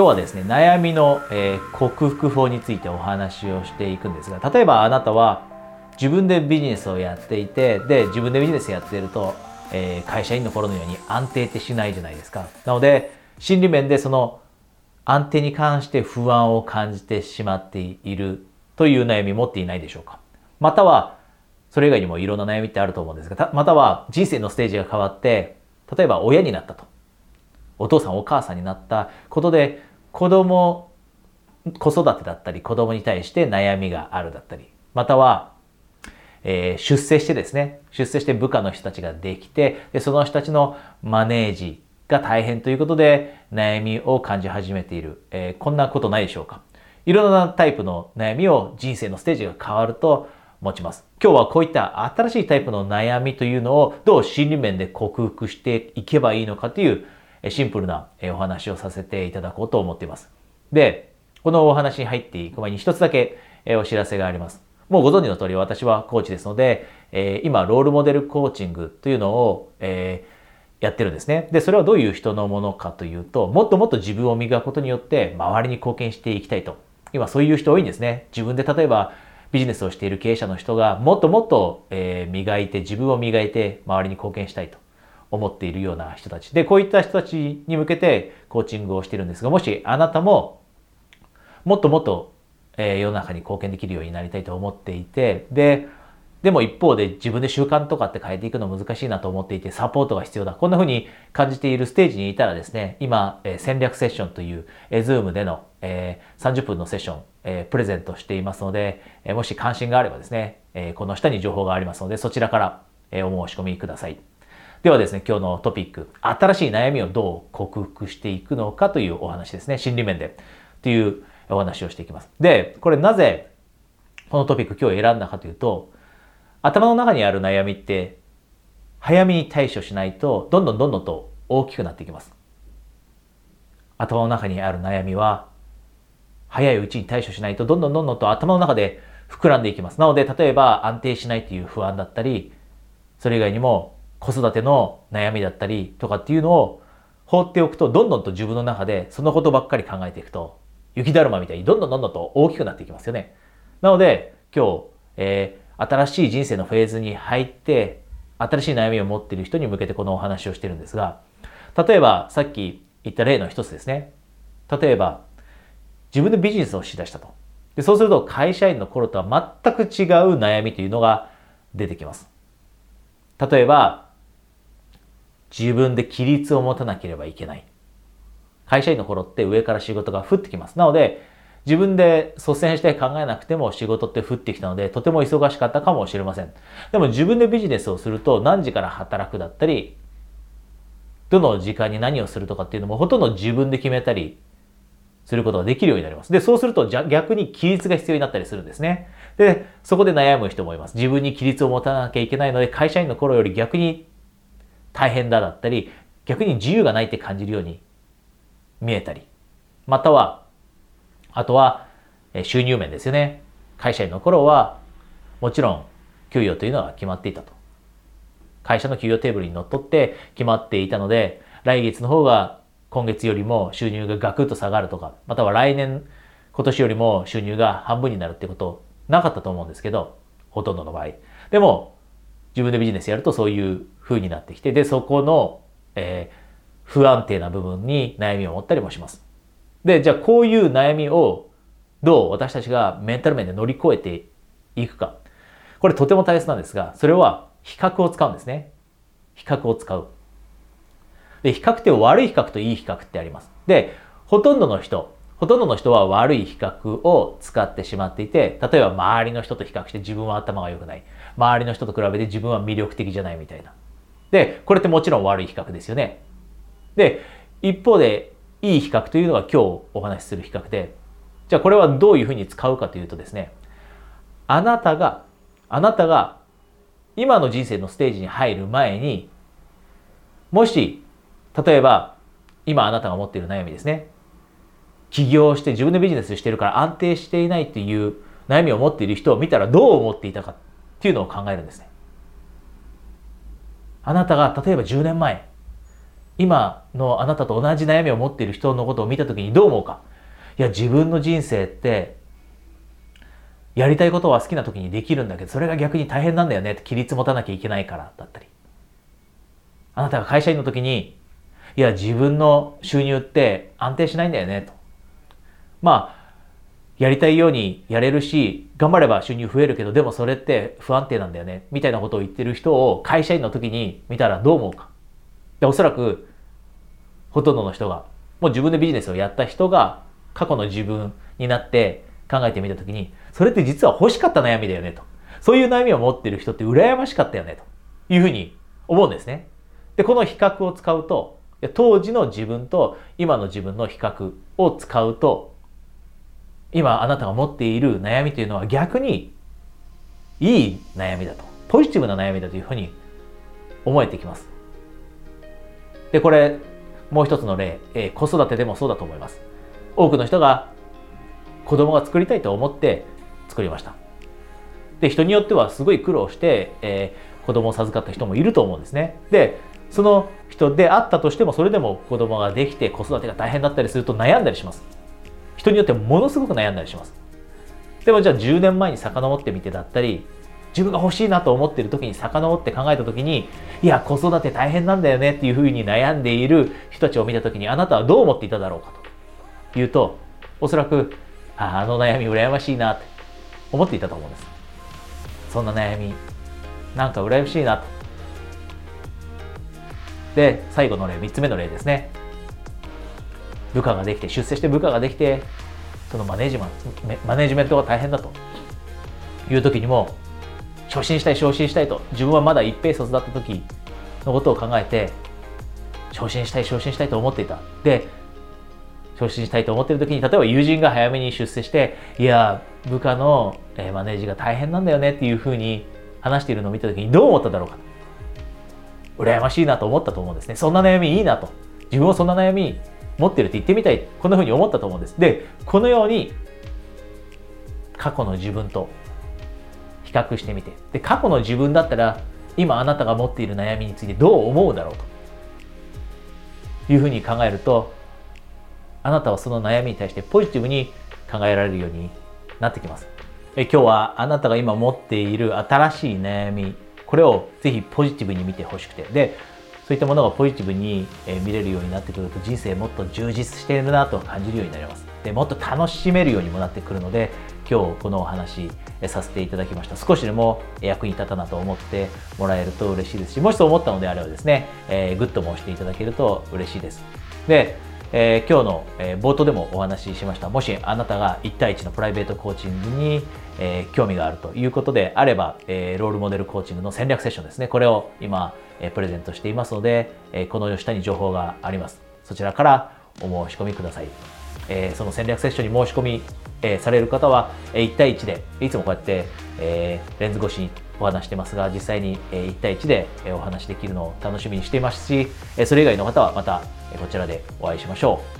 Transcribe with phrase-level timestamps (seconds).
[0.00, 5.46] 今日はですね悩みの、えー、克服法についてお話をしていくんですが例えばあなたは
[6.00, 9.34] 自分でビジネスをやっていてで自分でビジネスやっていると、
[9.74, 12.48] えー、会社員の頃のように安定ってしないじゃないですか。
[12.64, 14.40] なので心理面でその
[15.04, 18.46] 安定に関して不安を感じてしまっている
[18.76, 20.18] という悩み持っていないでしょうか。
[20.60, 21.18] または
[21.68, 25.58] それ以外にもいろんな悩みってあると思うんですがまたは人生のステージが変わって
[25.94, 26.88] 例えば親になったと。
[27.80, 30.90] お父さんお母さんになったことで子供
[31.78, 35.52] 子育てだったり子供に対して悩みがあるだったりまたは、
[36.42, 46.62] えー、出世してですね出世して部下の人たちができてでその人たちのマネージが大変ということで悩みを感じ始めている、えー、こんなことないでしょうか
[47.06, 50.28] いろんなタイプの悩みを人生のステージが変わると
[50.60, 51.04] 持ちます。
[51.22, 57.06] 今日はこういった新しいタイプの悩みというのをどう心理面で克服していけばいいのかという
[57.48, 60.30] シンプルなお話をさせていただこうと思っています。
[60.72, 61.12] で、
[61.42, 63.38] このお話に入っていく前に一つだけ
[63.78, 64.62] お知らせがあります。
[64.88, 66.86] もうご存知の通り私はコーチですので、
[67.44, 69.72] 今ロールモデルコーチングというのを、
[70.80, 71.48] やってるんですね。
[71.52, 76.78] で、それはどういう人のものかというと、もっともっと自分を磨くことによって周りに貢献していきたいと。
[77.12, 78.26] 今そういう人多いんですね。
[78.34, 79.12] 自分で例えば
[79.52, 84.78] ビジネスをしている経営者の人がもっともっと、え、磨いて、自分を磨いて周りに貢献したいと
[85.30, 86.50] 思っているような人たち。
[86.50, 90.60] で、こういった人たちに向けてコーチングをしているんですが、もしあなたも
[91.64, 92.32] もっともっと、
[92.76, 95.88] えー、世の中に貢献できるようになりたいと思っていて、で、
[96.42, 100.52] でも一方で自分で習慣とかって変えていくの難しいなと思っていてサポートが必要だ。
[100.52, 114.29] こんな風に感じているステージにいたらですね、今、えー、戦略セッションという、えー、Zoom での、えー、30分のセッション、えー、プレゼントしていますので、えー、もし関心があればですね、えー、この下に情報がありますので、そちらから、えー、お申し込みください。
[114.82, 120.38] ではですね、今日のトピック、新しい悩みをどう克服していくのかというお話ですね、心理面で。
[120.80, 122.30] というお話をしていきます。
[122.40, 123.50] で、これなぜ
[124.30, 125.92] このトピック今日選んだかというと、
[126.62, 128.20] 頭の中にある悩みって
[129.00, 132.32] 早めに対処しないとどんどんどんどんと大きくなっていきます。
[133.98, 135.48] 頭の中にある悩みは
[136.48, 140.00] 早いうちに対処しないとどんどんどんどんと頭の中で膨らんでいきます。
[140.00, 142.52] なので例えば安定しないという不安だったり
[143.18, 146.82] それ以外にも子育ての悩みだったりとかっていうのを
[147.26, 150.60] 放っておくとどんどんと自分の中でそのことばっかり考えていくと
[150.94, 153.34] 雪だるまみたいにどんどんどんどんと大きくなっていきますよね。
[153.80, 154.84] なので今日、
[155.16, 158.02] えー新しい人生のフェーズに入って
[158.36, 161.20] 新しい悩みを持っている人に向けてこのお話をしてるんですが
[161.76, 164.12] 例えばさっき言った例の一つですね。
[164.70, 165.22] 例えば
[166.12, 167.32] 自分でビジネスをしだしたと。
[167.76, 171.30] でそうすると会社員の頃とは全く違う悩みというのが
[171.74, 172.28] 出てきます。
[173.38, 174.09] 例えば
[175.56, 177.64] 自分で規律を持たなければいけない
[178.66, 181.28] 会社員の頃って上から仕事が降ってきますなので
[181.66, 186.52] 自分で率先して考えなくても仕事って降ってきたので、とても忙しかったかもしれません。
[186.92, 189.96] でも自分でビジネスをすると何時から働くだったり、
[191.28, 194.38] どの時間に何をするとかっていうのもほとんど自分で決めたり
[195.26, 196.32] することができるようになります。
[196.32, 199.08] で、そうすると逆に規律が必要になったりするんですね。
[199.36, 200.96] で、そこで悩む人もいます。
[200.96, 204.06] 自分に規律を持たなきゃいけないので、会社員の頃より逆に
[204.92, 205.90] 大変だだったり、
[206.26, 207.82] 逆に自由がないって感じるように
[208.80, 209.26] 見えたり、
[209.86, 210.44] または
[211.32, 211.86] あとは
[212.42, 213.42] 収入面ですよね。
[213.78, 214.78] 会社員の頃は
[215.40, 215.84] もちろん
[216.30, 217.52] 給与というのは決まっていたと。
[218.62, 226.04] 会社の給与テーブルにのっとって決まっていたので、来月の方が今月よりも収入がガクッと下がるとか、または来年、
[226.52, 230.18] 今年よりも収入が半分になるってことなかったと思うんですけど、
[230.50, 231.08] ほとんどの場合。
[231.50, 231.96] でも、
[232.54, 235.60] 自分でビジネスやるとそういう風になってきて、で、そこの、
[235.94, 236.36] えー、
[236.82, 239.24] 不安定な部分に悩みを持ったりもします。
[239.84, 241.50] で、じゃあこういう悩みを
[242.02, 244.24] どう私たちがメンタル面で乗り越えて
[244.74, 245.14] いくか。
[245.78, 248.72] これとても大切なんですが、それは比較を使うんですね。
[249.34, 250.08] 比較を使う。
[251.42, 253.50] で、比較って悪い比較といい比較ってあります。
[253.66, 253.94] で、
[254.26, 261.04] ほとんどの人、ほとんどの人は悪い比較を使ってしまっていて、例えば周りの人と比較して自分は頭が良くない。
[261.36, 263.72] 周りの人と比べて自分は魅力的じゃないみたいな。
[264.30, 266.22] で、これってもちろん悪い比較ですよね。
[266.96, 267.22] で、
[267.62, 268.32] 一方で
[268.62, 270.94] いい比較というのが今日お話しする比較で、
[271.48, 273.52] じゃあこれはどういうふうに使うかというとですね、
[274.46, 275.24] あなたが、
[275.68, 276.38] あなたが
[277.16, 279.28] 今の人生のステージに入る前に、
[280.50, 281.02] もし、
[281.64, 282.16] 例えば、
[282.66, 284.08] 今あなたが持っている悩みですね。
[285.10, 288.14] 起業して自分でビジネスしてるから安定していないっていう
[288.48, 290.54] 悩みを持っている人を見たらどう思っていたかっ
[291.00, 291.88] ていうのを考えるんですね。
[294.02, 295.46] あなたが例えば10年前、
[296.38, 300.00] 今のあなたと同じ悩みを持っている人のことを見た時にどう思うか。
[300.58, 302.16] いや自分の人生って
[303.74, 308.46] やりたいことは好きな時にできるんだけどそれが逆に大変なんだよねって規律持たなきゃいけないからだったり。
[309.94, 311.18] あなたが会社員の時に
[311.76, 314.72] いや自分の収入って安定しないんだよねと。
[315.82, 316.19] まあ
[317.00, 321.66] やりたいようにやれるし頑張れば収入増えるけどでもそれって不安定なんだよね。
[321.70, 324.90] みたいなことを言ってる人を会社員の時に見たらどう思うか。
[325.60, 326.28] でおそらく
[327.30, 328.04] ほとんどの人が
[328.40, 330.02] もう自分でビジネスをやった人が
[330.34, 335.02] 過去の自分になって考えてみた時にそれって実は欲しかった悩みだよねと。
[335.40, 337.64] そういう悩みを持ってる人って羨ましかったよねと。
[338.12, 338.54] いうふうに
[338.88, 339.48] 思うんですね。
[339.96, 341.40] でこの比較を使うと
[341.72, 345.54] 当時の自分と今の自分の比較を使うと
[346.72, 349.32] 今あなたが持っている悩みというのは逆に
[350.38, 352.92] いい悩みだとポジティブな悩みだというふうに
[353.84, 354.48] 思えてきます。
[356.12, 356.58] でこれ
[357.10, 359.40] もう一つの例、えー、子育てでもそうだと思います。
[359.96, 360.70] 多くの人が
[361.64, 363.04] 子供が作りたいと思って
[363.48, 363.94] 作りました。
[365.00, 369.16] で人によってはすごい苦労して、えー、子供を授かった人もいると思うんですね。
[369.30, 369.58] で
[369.90, 374.99] その人であったとしてもそれでも子供ができて子育てが大変だったりすると悩んだりします。
[375.60, 377.12] 人によってものすごく悩んだりします。
[378.06, 380.24] でもじゃあ10年前に遡ってみてだったり
[380.70, 383.46] 自分が欲しいなと思っている時に遡って考えた時に
[383.82, 388.94] いや子育て大変なんだよねっていうふうに悩んでいる人たちを見た時にあなたはどう思っていただろうか
[389.74, 390.16] というと
[390.62, 391.12] おそらく
[391.58, 393.04] ああの悩み羨ましいなって
[393.70, 394.46] 思っていたと思うんです。
[395.50, 396.14] そんな悩み
[396.96, 397.84] なんか羨ましいなと。
[400.36, 402.19] で最後の例3つ目の例ですね。
[403.74, 405.42] 部下ができて出世して部下ができて
[406.10, 408.32] そのマネージメンマネジメントが大変だと。
[409.50, 410.14] いう時にも
[410.88, 412.00] 昇進したい昇進したいと。
[412.12, 413.62] 自分はまだ一平卒だった時
[414.24, 415.10] のことを考えて
[416.12, 417.58] 昇進したい昇進したいと思っていた。
[417.84, 418.06] で
[419.18, 425.84] 昇進したいと思っている時に例えば友人が早めに出世していや部下のえマネージが大変なんだよねっていうふうに
[426.20, 427.76] 話しているのを見た時にどう思っただろうか。
[429.18, 430.56] 羨ましいなと思ったと思うんですね。
[430.56, 431.50] そんな悩みいいなと。
[431.90, 432.80] 自分もそんな悩み
[433.18, 435.18] 持ってるって言ってみたいこんなふうに思ったと思うんです。
[435.18, 436.32] でこのように
[437.96, 438.88] 過去の自分と
[440.04, 440.72] 比較してみて。
[440.92, 442.20] で過去の自分だったら
[442.56, 446.92] 今あなたが持っている悩みについてどう思うだろうと。
[446.92, 447.92] いうふうに考えると
[449.04, 450.92] あなたはその悩みに対してポジティブに
[451.30, 452.10] 考えられるように
[452.58, 453.06] なってきます。
[453.56, 456.74] え今日はあなたが今持っている新しい悩み
[457.06, 459.02] これをぜひポジティブに見てほしくて。
[459.04, 459.36] で
[459.90, 461.04] そういったものがポジティブに
[461.44, 465.04] 見れるようになってくると人生もっと充実しているなと感じるようになります。
[465.24, 467.32] でもっと楽しめるようにもなってくるので
[467.68, 468.70] 今日このお話
[469.08, 469.96] させていただきました。
[469.96, 472.08] 少しでも役に立ったなと思って
[472.38, 477.02] もらえると嬉しいですしもしそう思ったのであればですね、えー、グッドも押していただけると嬉しいです。
[477.48, 477.76] で
[478.12, 480.48] えー、今日の、えー、冒頭でもお話ししました。
[480.48, 483.22] もしあなたが1対1のプライベートコーチングに、
[483.60, 487.68] えー、興味があるということであれば、えロールモデルコーチングの戦略セッションですね。
[487.68, 492.00] これを今、えプレゼントしていますので、えこの下に情報があります。
[492.24, 492.92] そちらから
[493.22, 494.08] お申し込みください、
[494.68, 496.22] えその戦略セッションに申し込み、
[496.62, 499.26] えされる方は、え1対1でいつもこうやって、
[499.60, 505.28] えレンズ越しにお話してますが実際に1対1でお話できるのを楽しみにしていますし
[505.66, 506.62] それ以外の方はまた
[506.98, 508.39] こちらでお会いしましょう。